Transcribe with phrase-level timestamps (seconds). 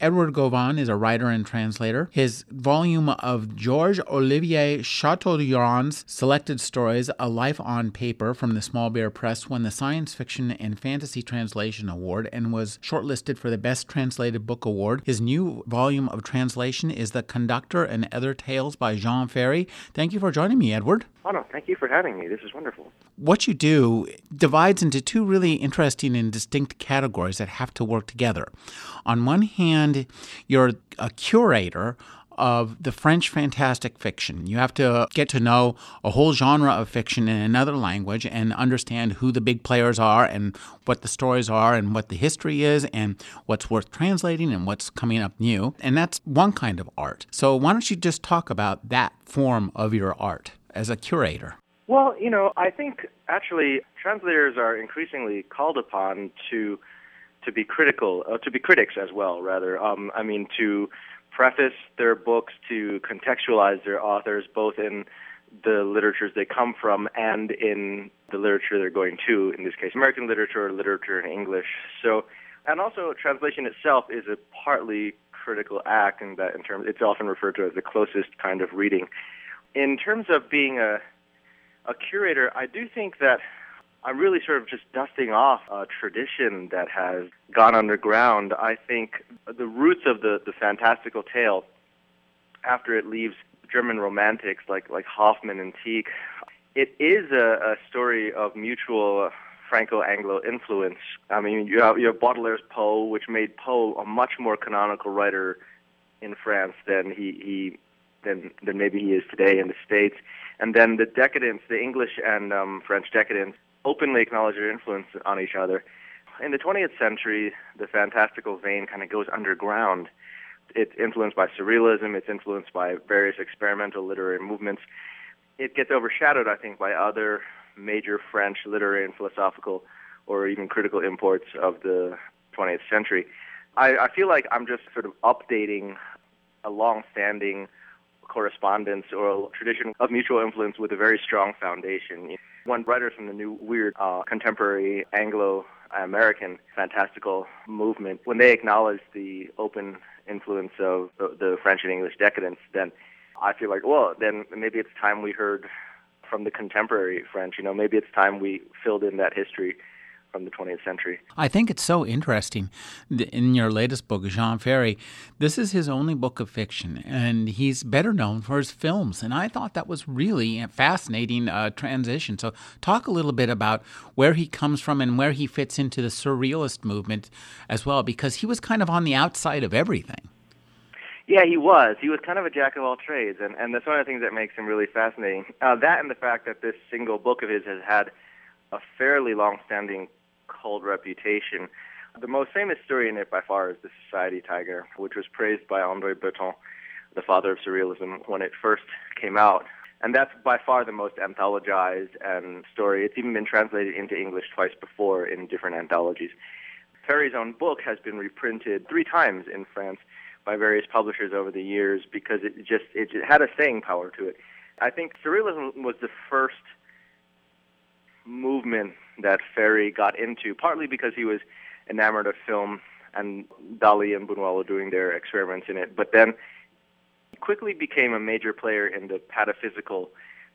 [0.00, 2.08] Edward Gauvin is a writer and translator.
[2.10, 8.88] His volume of Georges Olivier Chateaureynaud's selected stories, A Life on Paper, from the Small
[8.88, 13.58] Beer Press, won the Science Fiction and Fantasy Translation Award and was shortlisted for the
[13.58, 15.02] Best Translated Book Award.
[15.04, 19.68] His new volume of translation is The Conductor and Other Tales by Jean Ferry.
[19.92, 21.04] Thank you for joining me, Edward.
[21.24, 22.28] Oh, no, thank you for having me.
[22.28, 22.92] This is wonderful.
[23.16, 28.06] What you do divides into two really interesting and distinct categories that have to work
[28.06, 28.48] together.
[29.04, 30.06] On one hand,
[30.46, 31.96] you're a curator
[32.38, 34.46] of the French fantastic fiction.
[34.46, 38.54] You have to get to know a whole genre of fiction in another language and
[38.54, 42.62] understand who the big players are and what the stories are and what the history
[42.62, 45.74] is and what's worth translating and what's coming up new.
[45.80, 47.26] And that's one kind of art.
[47.30, 51.54] So, why don't you just talk about that form of your art as a curator?
[51.86, 56.78] Well, you know, I think actually translators are increasingly called upon to
[57.44, 59.78] to be critical, uh, to be critics as well, rather.
[59.78, 60.90] Um, I mean, to
[61.30, 65.06] preface their books, to contextualize their authors, both in
[65.64, 69.92] the literatures they come from and in the literature they're going to, in this case,
[69.94, 71.66] American literature or literature in English.
[72.02, 72.24] So,
[72.66, 77.26] and also translation itself is a partly critical act in that in terms, it's often
[77.26, 79.08] referred to as the closest kind of reading.
[79.74, 80.98] In terms of being a,
[81.86, 83.38] a curator, I do think that
[84.02, 88.52] I'm really sort of just dusting off a tradition that has gone underground.
[88.54, 91.64] I think the roots of the, the fantastical tale,
[92.64, 93.34] after it leaves
[93.70, 96.06] German romantics like, like Hoffmann and Tieck,
[96.74, 99.30] it is a, a story of mutual
[99.68, 100.98] Franco-Anglo influence.
[101.28, 105.12] I mean, you have, you have Baudelaire's Poe, which made Poe a much more canonical
[105.12, 105.58] writer
[106.20, 107.78] in France than he, he
[108.24, 110.16] than than maybe he is today in the states.
[110.58, 115.40] And then the decadence, the English and um, French decadence, openly acknowledge their influence on
[115.40, 115.84] each other.
[116.42, 120.08] In the 20th century, the fantastical vein kind of goes underground.
[120.74, 124.82] It's influenced by surrealism, it's influenced by various experimental literary movements.
[125.58, 127.42] It gets overshadowed, I think, by other
[127.76, 129.82] major French literary and philosophical
[130.26, 132.16] or even critical imports of the
[132.56, 133.26] 20th century.
[133.76, 135.96] I, I feel like I'm just sort of updating
[136.64, 137.68] a long standing
[138.30, 142.36] correspondence or a tradition of mutual influence with a very strong foundation.
[142.64, 145.66] One writer from the new weird uh, contemporary Anglo
[145.98, 149.96] American fantastical movement, when they acknowledge the open
[150.28, 152.92] influence of the, the French and English decadence, then
[153.42, 155.66] I feel like, well, then maybe it's time we heard
[156.28, 157.54] from the contemporary French.
[157.58, 159.76] You know, maybe it's time we filled in that history
[160.30, 161.20] from the 20th century.
[161.36, 162.70] I think it's so interesting.
[163.10, 164.98] In your latest book, Jean Ferry,
[165.38, 169.22] this is his only book of fiction, and he's better known for his films.
[169.22, 172.38] And I thought that was really a fascinating uh, transition.
[172.38, 173.82] So, talk a little bit about
[174.14, 177.30] where he comes from and where he fits into the surrealist movement
[177.68, 180.28] as well, because he was kind of on the outside of everything.
[181.30, 181.94] Yeah, he was.
[182.00, 184.10] He was kind of a jack of all trades, and, and that's one of the
[184.10, 185.44] things that makes him really fascinating.
[185.62, 188.10] Uh, that and the fact that this single book of his has had
[188.72, 190.08] a fairly long-standing
[190.60, 191.68] cult reputation.
[192.20, 195.66] The most famous story in it by far is the Society Tiger, which was praised
[195.68, 196.52] by André Breton,
[197.14, 198.82] the father of surrealism, when it first
[199.20, 199.64] came out.
[200.02, 203.04] And that's by far the most anthologized and story.
[203.04, 206.30] It's even been translated into English twice before in different anthologies.
[207.06, 209.98] Ferry's own book has been reprinted three times in France
[210.44, 214.26] by various publishers over the years because it just it had a staying power to
[214.26, 214.36] it.
[214.80, 216.54] I think surrealism was the first
[218.24, 221.40] movement that Ferry got into, partly because he was
[221.88, 222.80] enamored of film
[223.14, 223.44] and
[223.78, 225.96] Dali and Buñuel were doing their experiments in it.
[225.96, 226.34] But then
[227.32, 230.08] he quickly became a major player in the pataphysical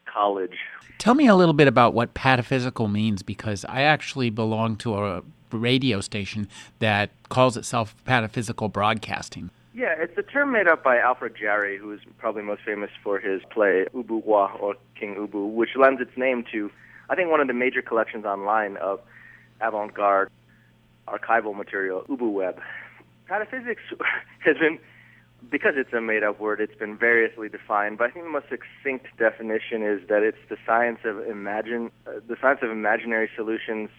[0.06, 0.58] college.
[0.98, 5.24] Tell me a little bit about what pataphysical means because I actually belong to a
[5.52, 6.48] radio station
[6.80, 9.50] that calls itself pataphysical broadcasting.
[9.74, 13.20] Yeah, it's a term made up by Alfred Jarry, who is probably most famous for
[13.20, 16.72] his play Ubu Roi or King Ubu, which lends its name to
[17.10, 19.00] I think one of the major collections online of
[19.62, 20.32] avant-garde
[21.08, 22.60] archival material, UbuWeb.
[23.30, 23.78] Pataphysics
[24.40, 24.80] has been,
[25.50, 27.98] because it's a made-up word, it's been variously defined.
[27.98, 32.20] But I think the most succinct definition is that it's the science of imagine, uh,
[32.28, 33.90] the science of imaginary solutions,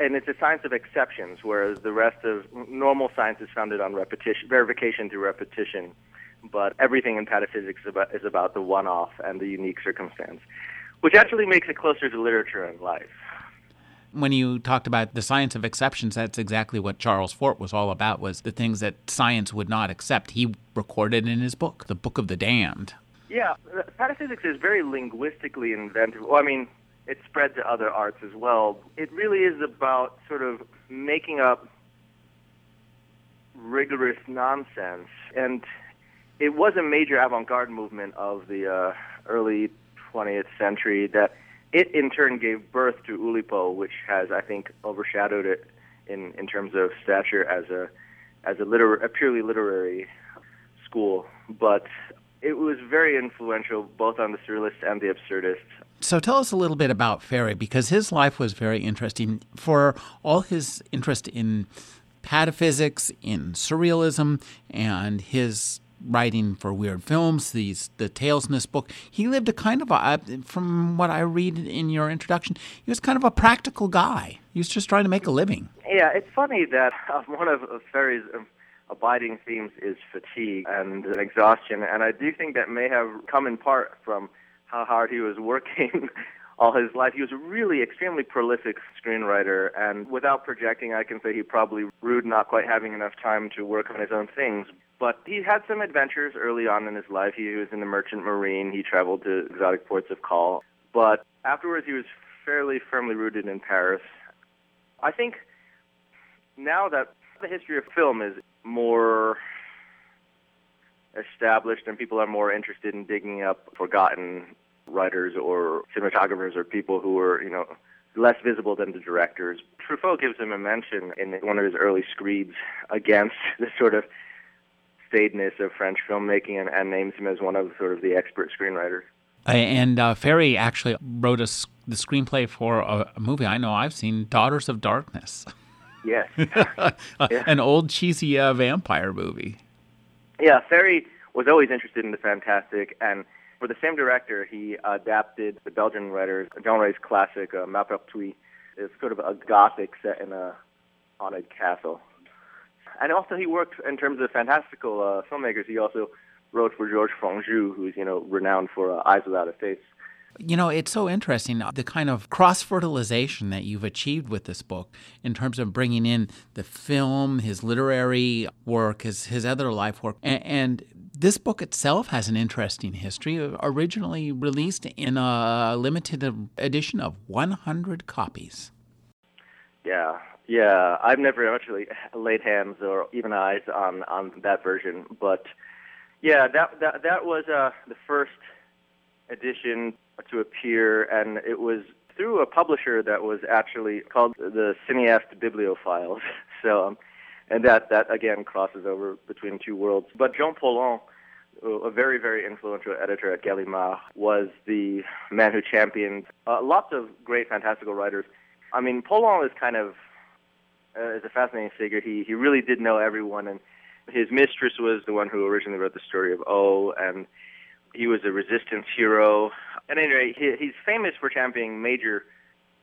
[0.00, 3.94] and it's a science of exceptions, whereas the rest of normal science is founded on
[3.94, 5.92] repetition, verification through repetition.
[6.52, 10.40] But everything in pataphysics is about, is about the one-off and the unique circumstance
[11.04, 13.10] which actually makes it closer to literature and life.
[14.12, 17.90] When you talked about the science of exceptions, that's exactly what Charles Fort was all
[17.90, 20.30] about was the things that science would not accept.
[20.30, 22.94] He recorded in his book, The Book of the Damned.
[23.28, 23.52] Yeah,
[23.98, 26.22] pataphysics is very linguistically inventive.
[26.22, 26.68] Well, I mean,
[27.06, 28.78] it spread to other arts as well.
[28.96, 31.68] It really is about sort of making up
[33.54, 35.08] rigorous nonsense.
[35.36, 35.64] And
[36.38, 38.94] it was a major avant garde movement of the uh,
[39.26, 39.70] early
[40.14, 41.34] 20th century that
[41.72, 45.66] it in turn gave birth to Oulipo, which has, I think, overshadowed it
[46.06, 47.88] in, in terms of stature as a
[48.44, 50.06] as a, liter- a purely literary
[50.84, 51.26] school.
[51.48, 51.86] But
[52.42, 55.64] it was very influential both on the surrealists and the absurdists.
[56.00, 59.40] So tell us a little bit about Ferry because his life was very interesting.
[59.56, 61.66] For all his interest in
[62.22, 68.90] pataphysics, in surrealism, and his writing for weird films, these the tales in this book.
[69.10, 73.00] He lived a kind of a, from what I read in your introduction, he was
[73.00, 74.38] kind of a practical guy.
[74.52, 75.68] He was just trying to make a living.
[75.88, 77.60] Yeah, it's funny that uh, one of
[77.92, 78.46] Ferry's um,
[78.90, 83.56] abiding themes is fatigue and exhaustion, and I do think that may have come in
[83.56, 84.28] part from
[84.66, 86.08] how hard he was working
[86.58, 87.14] all his life.
[87.14, 91.84] He was a really extremely prolific screenwriter, and without projecting, I can say he probably
[92.00, 94.66] rued not quite having enough time to work on his own things.
[95.00, 97.34] But he had some adventures early on in his life.
[97.36, 98.70] He was in the merchant marine.
[98.70, 100.62] He traveled to exotic ports of call.
[100.92, 102.04] But afterwards, he was
[102.44, 104.02] fairly firmly rooted in Paris.
[105.02, 105.34] I think
[106.56, 109.38] now that the history of film is more
[111.16, 114.46] established and people are more interested in digging up forgotten
[114.86, 117.66] writers or cinematographers or people who were, you know,
[118.16, 119.60] less visible than the directors.
[119.78, 122.52] Truffaut gives him a mention in one of his early screeds
[122.90, 124.04] against the sort of
[125.08, 128.50] staidness of French filmmaking and, and names him as one of sort of the expert
[128.58, 129.02] screenwriters.
[129.46, 131.46] And uh, Ferry actually wrote a,
[131.86, 135.44] the screenplay for a, a, movie I know I've seen, Daughters of Darkness.
[136.02, 136.28] Yes.
[136.38, 136.92] yeah.
[137.46, 139.58] An old cheesy uh, vampire movie.
[140.40, 143.24] Yeah, Ferry was always interested in the fantastic, and
[143.64, 148.34] for the same director, he adapted the Belgian writer Jean Ray's classic uh, Malpertuis.
[148.76, 150.54] It's sort of a gothic set in a
[151.18, 152.02] haunted castle.
[153.00, 155.64] And also, he worked in terms of fantastical uh, filmmakers.
[155.66, 156.10] He also
[156.52, 159.78] wrote for Georges Franju, who's you know renowned for uh, Eyes Without a Face.
[160.38, 164.44] You know, it's so interesting uh, the kind of cross fertilization that you've achieved with
[164.44, 169.72] this book in terms of bringing in the film, his literary work, his, his other
[169.72, 170.16] life work.
[170.22, 177.00] And, and this book itself has an interesting history, originally released in a limited edition
[177.00, 178.72] of 100 copies.
[179.84, 180.98] Yeah, yeah.
[181.02, 185.46] I've never actually laid hands or even eyes on, on that version, but
[186.24, 188.32] yeah, that that that was uh, the first
[189.28, 189.92] edition
[190.30, 191.82] to appear, and it was
[192.16, 196.20] through a publisher that was actually called the Cineaste Bibliophiles.
[196.62, 196.98] so, um,
[197.48, 200.08] and that that again crosses over between two worlds.
[200.16, 201.00] But Jean Paulhan,
[201.62, 207.08] a very very influential editor at Gallimard, was the man who championed uh, lots of
[207.24, 208.24] great fantastical writers.
[208.72, 209.94] I mean, Paulhan is kind of
[210.96, 212.00] uh, is a fascinating figure.
[212.00, 213.60] He he really did know everyone, and
[214.08, 217.26] his mistress was the one who originally wrote the story of O, and
[217.94, 219.50] he was a resistance hero.
[219.88, 222.24] At any rate, he, he's famous for championing major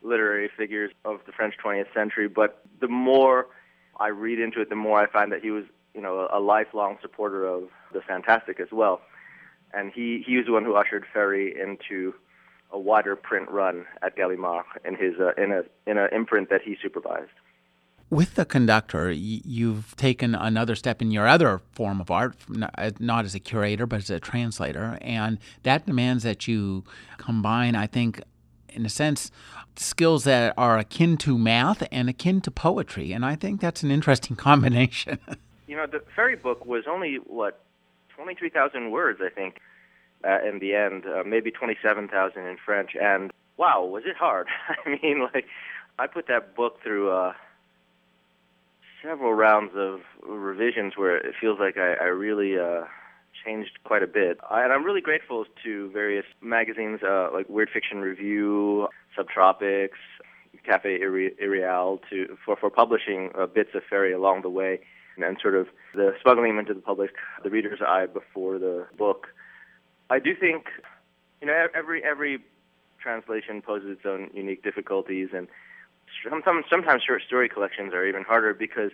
[0.04, 2.28] literary figures of the French 20th century.
[2.28, 3.48] But the more
[4.02, 6.98] I read into it, the more I find that he was, you know, a, lifelong
[7.02, 9.02] supporter of the fantastic as well.
[9.74, 12.16] And he, he was the one who ushered Ferry into
[12.72, 16.62] a wider print run at Gallimard in his uh, in a in an imprint that
[16.64, 17.32] he supervised.
[18.10, 22.36] With the conductor, you've taken another step in your other form of art,
[22.78, 24.98] uh, not as a curator, but as a translator.
[25.00, 26.84] And that demands that you
[27.18, 28.22] combine, I think,
[28.72, 29.32] in a sense,
[29.76, 33.12] skills that are akin to math and akin to poetry.
[33.12, 35.20] And I think that's an interesting combination.
[35.68, 37.64] you know, the Ferry book was only, what,
[38.16, 39.60] 23,000 words, I think,
[40.24, 42.96] uh, in the end, uh, maybe 27,000 in French.
[43.00, 44.48] And wow, was it hard?
[44.86, 45.46] I mean, like,
[46.00, 47.12] I put that book through.
[47.12, 47.34] Uh,
[49.02, 52.84] several rounds of revisions where it feels like I, I really uh,
[53.44, 54.40] changed quite a bit.
[54.50, 60.00] I, and I'm really grateful to various magazines uh, like Weird Fiction Review, Subtropics,
[60.66, 64.80] Cafe Irreal to for for publishing uh, bits of Ferry along the way,
[65.18, 67.12] and, sort of the smuggling them into the public,
[67.44, 69.28] the reader's eye before the book.
[70.10, 70.68] I do think,
[71.42, 72.40] you know, every every
[73.00, 75.48] translation poses its own unique difficulties, and
[76.30, 78.92] sometimes, sometimes short story collections are even harder because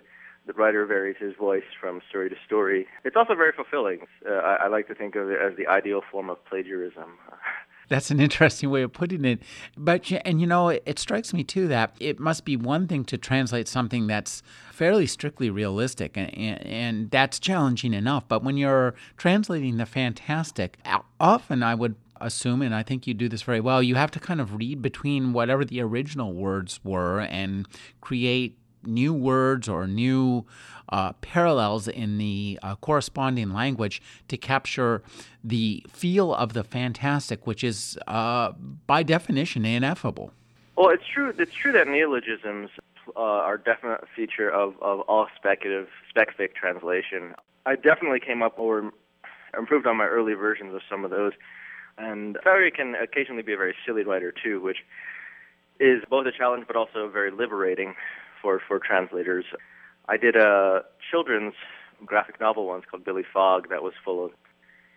[0.47, 2.87] the writer varies his voice from story to story.
[3.03, 3.99] It's also very fulfilling.
[4.27, 7.17] Uh, I, I like to think of it as the ideal form of plagiarism.
[7.89, 9.41] That's an interesting way of putting it.
[9.77, 13.17] But and you know, it strikes me too that it must be one thing to
[13.17, 18.27] translate something that's fairly strictly realistic, and, and that's challenging enough.
[18.27, 20.77] But when you're translating the fantastic,
[21.17, 24.19] often I would assume, and I think you do this very well, you have to
[24.19, 27.65] kind of read between whatever the original words were and
[28.01, 30.45] create new words or new
[30.89, 35.03] uh, parallels in the uh, corresponding language to capture
[35.43, 38.53] the feel of the fantastic, which is uh,
[38.87, 40.31] by definition ineffable.
[40.75, 41.33] Well, it's true.
[41.37, 42.69] It's true that neologisms
[43.15, 47.33] uh, are a definite feature of, of all speculative spec-fic translation.
[47.65, 48.91] I definitely came up or
[49.57, 51.33] improved on my early versions of some of those.
[51.97, 54.77] And Ferry can occasionally be a very silly writer too, which
[55.79, 57.95] is both a challenge but also very liberating
[58.41, 59.45] for, for translators.
[60.07, 61.53] I did a children's
[62.05, 64.31] graphic novel once called Billy Fogg that was full of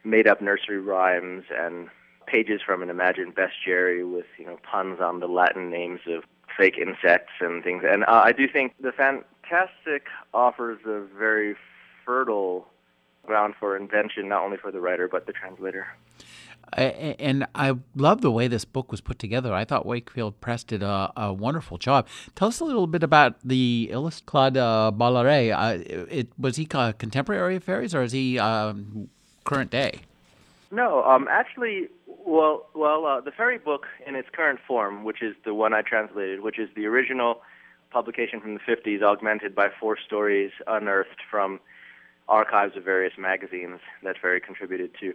[0.04, 1.88] made up nursery rhymes and
[2.26, 6.24] pages from an imagined bestiary with, you know, puns on the Latin names of
[6.56, 7.82] fake insects and things.
[7.86, 11.56] And uh, I do think the fantastic offers a very
[12.04, 12.66] fertile
[13.26, 15.86] ground for invention, not only for the writer but the translator.
[16.72, 19.52] And I love the way this book was put together.
[19.52, 22.06] I thought Wakefield Press did a, a wonderful job.
[22.34, 25.52] Tell us a little bit about the illust Claude uh, Ballaré.
[25.52, 28.74] Uh, it, was he a contemporary of Ferry's, or is he uh,
[29.44, 30.00] current day?
[30.70, 35.34] No, um, actually, well, well, uh, the Ferry book in its current form, which is
[35.44, 37.42] the one I translated, which is the original
[37.90, 41.58] publication from the 50s, augmented by four stories unearthed from
[42.28, 45.12] archives of various magazines that Ferry contributed to.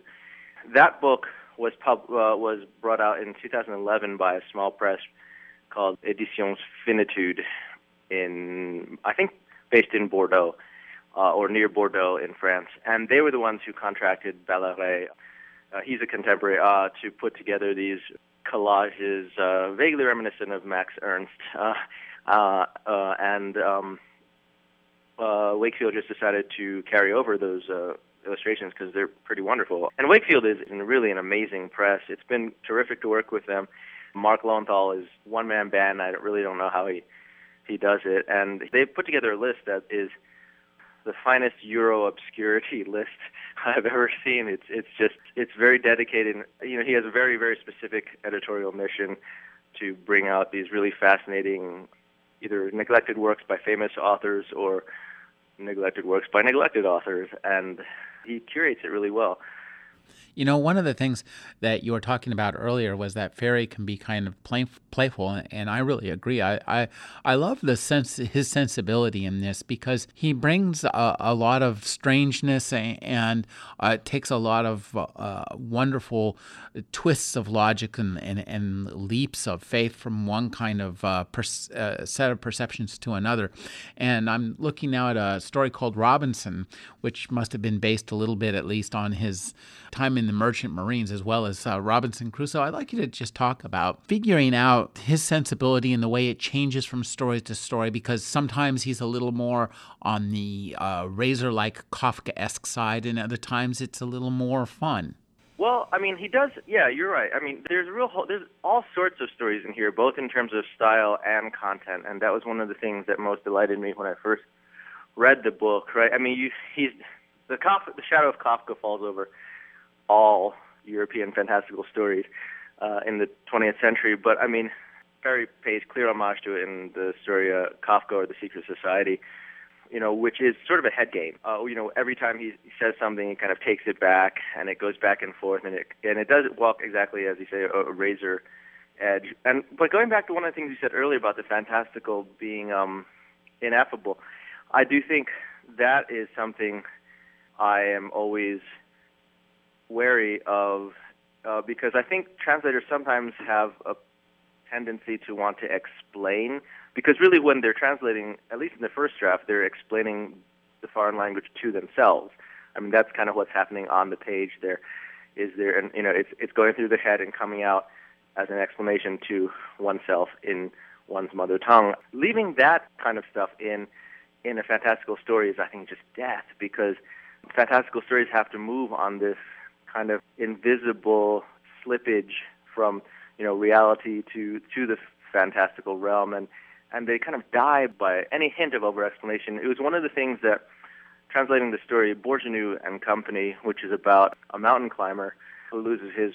[0.73, 4.99] That book was pub, uh, was brought out in 2011 by a small press
[5.69, 7.41] called Editions Finitude
[8.09, 9.31] in I think
[9.71, 10.55] based in Bordeaux
[11.15, 15.07] uh, or near Bordeaux in France, and they were the ones who contracted Ballaré.
[15.73, 17.99] Uh, he's a contemporary uh, to put together these
[18.45, 21.73] collages uh, vaguely reminiscent of Max Ernst, uh,
[22.27, 23.99] uh, uh, and um,
[25.17, 27.93] uh, Wakefield just decided to carry over those uh,
[28.25, 29.91] illustrations because they're pretty wonderful.
[29.97, 32.01] And Wakefield is in really an amazing press.
[32.09, 33.67] It's been terrific to work with them.
[34.13, 36.01] Marc Lowenthal is one man band.
[36.01, 37.03] I really don't know how he
[37.67, 40.09] he does it, and they've put together a list that is
[41.03, 43.17] the finest Euro obscurity list
[43.65, 44.47] I've ever seen.
[44.47, 46.37] It's it's just it's very dedicated.
[46.61, 49.17] You know, he has a very very specific editorial mission
[49.79, 51.87] to bring out these really fascinating,
[52.41, 54.85] either neglected works by famous authors or
[55.57, 57.79] neglected works by neglected authors, and
[58.25, 59.39] he curates it really well.
[60.35, 61.23] You know, one of the things
[61.61, 65.41] that you were talking about earlier was that Ferry can be kind of play, playful,
[65.49, 66.41] and I really agree.
[66.41, 66.87] I, I,
[67.23, 71.85] I love the sense his sensibility in this because he brings a, a lot of
[71.85, 73.47] strangeness and, and
[73.79, 76.37] uh, takes a lot of uh, wonderful
[76.91, 81.43] twists of logic and, and, and, leaps of faith from one kind of uh, per,
[81.75, 83.51] uh, set of perceptions to another.
[83.95, 86.67] And I'm looking now at a story called Robinson,
[87.01, 89.53] which must have been based a little bit, at least, on his
[89.91, 92.61] time in the Merchant Marines as well as uh, Robinson Crusoe.
[92.61, 96.39] I'd like you to just talk about figuring out his sensibility and the way it
[96.39, 99.69] changes from story to story because sometimes he's a little more
[100.01, 104.65] on the uh, razor like Kafka esque side, and other times it's a little more
[104.65, 105.15] fun.
[105.57, 106.51] Well, I mean, he does.
[106.67, 107.29] Yeah, you're right.
[107.33, 108.09] I mean, there's real.
[108.27, 112.21] There's all sorts of stories in here, both in terms of style and content, and
[112.21, 114.43] that was one of the things that most delighted me when I first
[115.15, 115.95] read the book.
[115.95, 116.11] Right?
[116.13, 116.91] I mean, you, he's
[117.47, 119.29] the Kafka, the shadow of Kafka falls over
[120.07, 120.53] all
[120.85, 122.25] European fantastical stories
[122.81, 124.15] uh, in the 20th century.
[124.15, 124.71] But I mean,
[125.23, 129.19] Ferry pays clear homage to it in the story uh, Kafka or the Secret Society.
[129.91, 131.37] You know, which is sort of a head game.
[131.47, 134.37] Uh, you know, every time he, he says something, he kind of takes it back,
[134.57, 137.45] and it goes back and forth, and it and it does walk exactly as you
[137.51, 138.41] say, a, a razor
[138.99, 139.35] edge.
[139.45, 142.25] And but going back to one of the things you said earlier about the fantastical
[142.39, 143.05] being um,
[143.61, 144.17] ineffable,
[144.71, 145.27] I do think
[145.77, 146.83] that is something
[147.59, 148.59] I am always
[149.89, 150.91] wary of
[151.45, 153.95] uh, because I think translators sometimes have a
[154.69, 156.61] tendency to want to explain
[156.95, 160.33] because really when they're translating, at least in the first draft, they're explaining
[160.81, 162.31] the foreign language to themselves.
[162.75, 164.51] I mean that's kind of what's happening on the page.
[164.61, 164.79] There
[165.35, 167.87] is there, and you know it's it's going through the head and coming out
[168.37, 169.49] as an explanation to
[169.79, 170.71] oneself in
[171.07, 171.93] one's mother tongue.
[172.13, 173.87] Leaving that kind of stuff in
[174.43, 176.95] in a fantastical story is I think just death because
[177.55, 179.37] fantastical stories have to move on this
[179.95, 181.43] kind of invisible
[181.83, 182.33] slippage
[182.73, 183.01] from
[183.37, 184.97] you know reality to to the
[185.31, 186.47] fantastical realm and
[186.91, 189.57] and they kind of die by any hint of over explanation.
[189.57, 190.67] It was one of the things that
[191.29, 195.35] translating the story Bourgneuf and Company, which is about a mountain climber
[195.71, 196.33] who loses his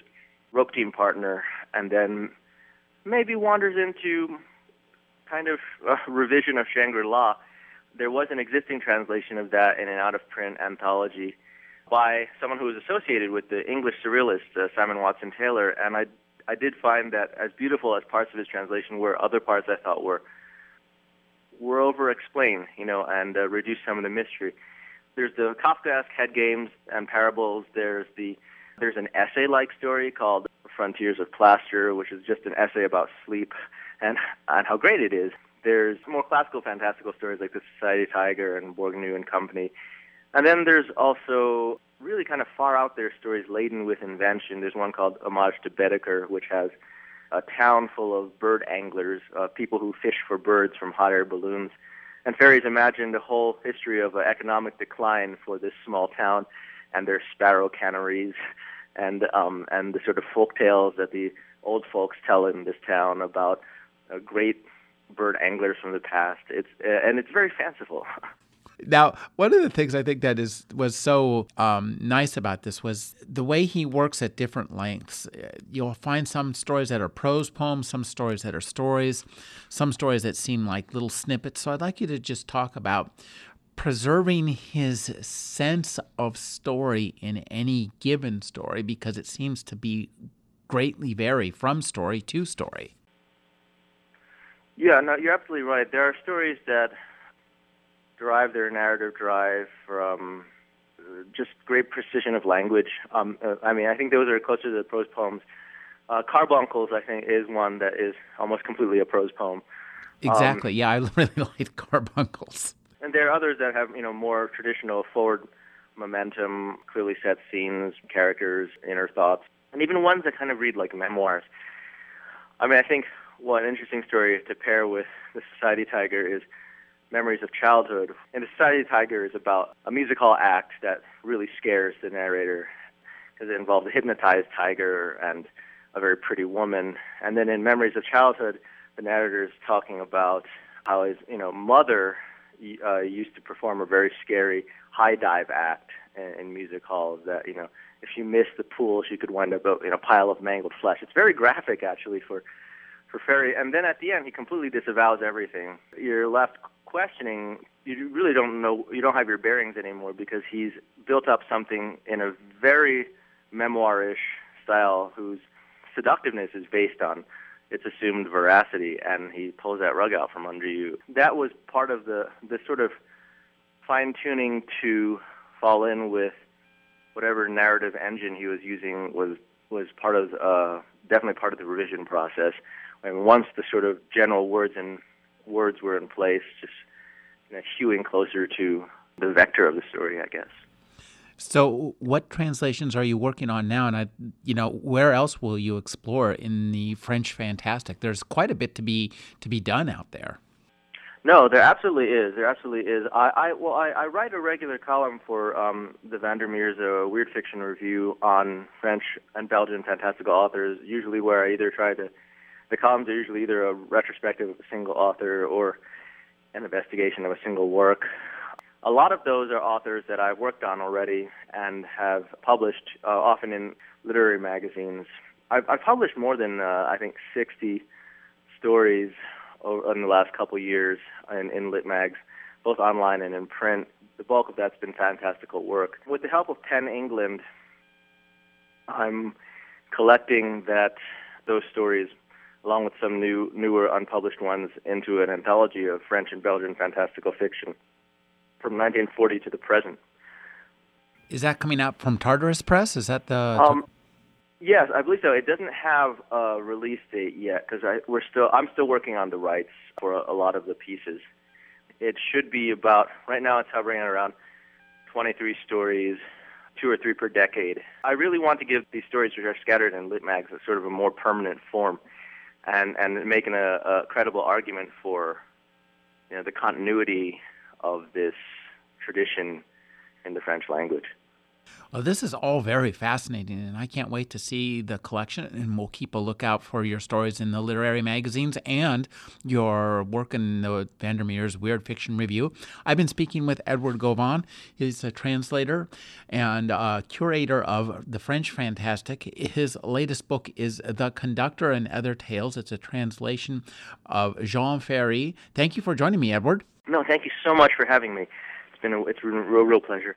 [0.52, 2.30] rope team partner, and then
[3.04, 4.36] maybe wanders into
[5.30, 7.36] kind of a revision of Shangri La.
[7.96, 11.36] There was an existing translation of that in an out of print anthology
[11.90, 16.06] by someone who was associated with the English surrealist uh, Simon Watson Taylor, and I
[16.48, 19.76] I did find that as beautiful as parts of his translation were, other parts I
[19.76, 20.22] thought were
[21.58, 24.54] were over explained, you know, and uh, reduced some of the mystery.
[25.14, 27.66] There's the Kafkaesque head games and parables.
[27.74, 28.38] There's the
[28.78, 33.52] there's an essay-like story called Frontiers of Plaster, which is just an essay about sleep
[34.00, 34.16] and
[34.48, 35.32] and how great it is.
[35.62, 39.70] There's more classical fantastical stories like the Society Tiger and Bourgneuf and Company.
[40.34, 44.60] And then there's also really kind of far out there stories laden with invention.
[44.60, 46.70] There's one called Homage to Baedeker, which has
[47.32, 51.24] a town full of bird anglers, uh, people who fish for birds from hot air
[51.24, 51.70] balloons.
[52.24, 56.46] And Ferry's imagined a whole history of uh, economic decline for this small town
[56.92, 58.34] and their sparrow canneries
[58.96, 61.32] and um, and the sort of folk tales that the
[61.62, 63.60] old folks tell in this town about
[64.12, 64.64] uh, great
[65.14, 66.40] bird anglers from the past.
[66.48, 68.06] It's uh, and it's very fanciful.
[68.86, 72.82] Now, one of the things I think that is was so um, nice about this
[72.82, 75.28] was the way he works at different lengths.
[75.70, 79.24] You'll find some stories that are prose poems, some stories that are stories,
[79.68, 81.60] some stories that seem like little snippets.
[81.60, 83.10] So I'd like you to just talk about
[83.76, 90.10] preserving his sense of story in any given story because it seems to be
[90.68, 92.94] greatly vary from story to story.
[94.76, 95.90] Yeah, no, you're absolutely right.
[95.90, 96.90] There are stories that
[98.20, 100.44] derive their narrative drive from
[101.36, 102.90] just great precision of language.
[103.12, 105.40] Um, uh, I mean, I think those are closer to the prose poems.
[106.08, 109.62] Uh, Carbuncles, I think, is one that is almost completely a prose poem.
[110.22, 110.70] Exactly.
[110.70, 112.74] Um, yeah, I really like Carbuncles.
[113.00, 115.48] And there are others that have, you know, more traditional forward
[115.96, 120.94] momentum, clearly set scenes, characters, inner thoughts, and even ones that kind of read like
[120.94, 121.44] memoirs.
[122.58, 123.06] I mean, I think
[123.38, 126.42] one interesting story to pair with the Society Tiger is
[127.10, 128.12] memories of childhood.
[128.32, 131.94] And the Society of the Tiger is about a music hall act that really scares
[132.02, 132.68] the narrator
[133.34, 135.46] because it involves a hypnotized tiger and
[135.94, 136.96] a very pretty woman.
[137.22, 138.58] And then in Memories of Childhood,
[138.96, 140.46] the narrator is talking about
[140.84, 142.16] how his you know mother
[142.84, 147.46] uh, used to perform a very scary high dive act in, in music halls that
[147.46, 147.68] you know
[148.02, 150.98] if you missed the pool she could wind up in a pile of mangled flesh.
[151.02, 152.42] It's very graphic actually for
[153.10, 153.54] for Ferry.
[153.54, 155.78] And then at the end, he completely disavows everything.
[155.98, 157.58] You're left questioning.
[157.84, 158.86] You really don't know.
[158.92, 160.72] You don't have your bearings anymore because he's
[161.06, 163.06] built up something in a very
[163.52, 164.22] memoirish
[164.64, 165.40] style, whose
[165.94, 167.24] seductiveness is based on
[167.70, 170.98] its assumed veracity, and he pulls that rug out from under you.
[171.08, 172.90] That was part of the the sort of
[173.86, 175.20] fine tuning to
[175.60, 176.32] fall in with
[177.14, 179.36] whatever narrative engine he was using was
[179.70, 182.52] was part of uh, definitely part of the revision process.
[183.02, 184.98] And once the sort of general words and
[185.46, 186.72] words were in place, just
[187.48, 188.84] you know, hewing closer to
[189.18, 190.48] the vector of the story, I guess.
[191.36, 193.86] So, what translations are you working on now?
[193.86, 194.08] And I,
[194.44, 198.00] you know, where else will you explore in the French Fantastic?
[198.00, 199.10] There's quite a bit to be
[199.40, 200.40] to be done out there.
[201.24, 202.34] No, there absolutely is.
[202.34, 203.06] There absolutely is.
[203.12, 207.28] I, I well, I, I write a regular column for um, the Vandermeer's a Weird
[207.32, 209.02] Fiction Review on French
[209.34, 210.78] and Belgian fantastical authors.
[210.84, 212.10] Usually, where I either try to
[212.70, 215.78] the columns are usually either a retrospective of a single author or
[216.54, 218.02] an investigation of a single work.
[218.82, 223.08] A lot of those are authors that I've worked on already and have published, uh,
[223.08, 225.06] often in literary magazines.
[225.50, 227.82] I've, I've published more than, uh, I think, 60
[228.58, 229.12] stories
[229.62, 230.98] over, in the last couple years
[231.30, 232.18] in, in lit mags,
[232.64, 233.88] both online and in print.
[234.16, 235.98] The bulk of that's been fantastical work.
[236.06, 237.40] With the help of PEN England,
[238.88, 239.34] I'm
[239.94, 240.94] collecting that
[241.46, 242.08] those stories
[242.64, 247.32] along with some new, newer, unpublished ones, into an anthology of French and Belgian fantastical
[247.32, 247.74] fiction
[248.60, 249.98] from 1940 to the present.
[251.30, 252.96] Is that coming out from Tartarus Press?
[252.96, 253.36] Is that the?
[253.36, 253.84] Um,
[254.60, 255.32] yes, I believe so.
[255.32, 258.50] It doesn't have a release date yet because we're still.
[258.52, 259.70] I'm still working on the rights
[260.00, 261.20] for a, a lot of the pieces.
[262.00, 263.60] It should be about right now.
[263.60, 264.32] It's hovering around
[265.12, 266.16] 23 stories,
[266.80, 267.80] two or three per decade.
[268.02, 270.78] I really want to give these stories, which are scattered in lit mags, a sort
[270.78, 272.00] of a more permanent form
[272.66, 275.38] and and making a, a credible argument for
[276.30, 277.40] you know the continuity
[277.80, 278.34] of this
[279.04, 279.64] tradition
[280.24, 281.04] in the French language.
[281.92, 285.44] Well, this is all very fascinating, and I can't wait to see the collection.
[285.46, 289.08] And we'll keep a lookout for your stories in the literary magazines and
[289.44, 292.52] your work in the Vandermeer's Weird Fiction Review.
[292.86, 294.44] I've been speaking with Edward Gauvin.
[294.72, 295.88] He's a translator
[296.28, 299.24] and uh, curator of the French Fantastic.
[299.36, 302.56] His latest book is The Conductor and Other Tales.
[302.56, 303.64] It's a translation
[304.06, 305.34] of Jean Ferry.
[305.56, 306.62] Thank you for joining me, Edward.
[306.86, 308.22] No, thank you so much for having me.
[308.72, 310.16] It's been a, it's been a real, real pleasure.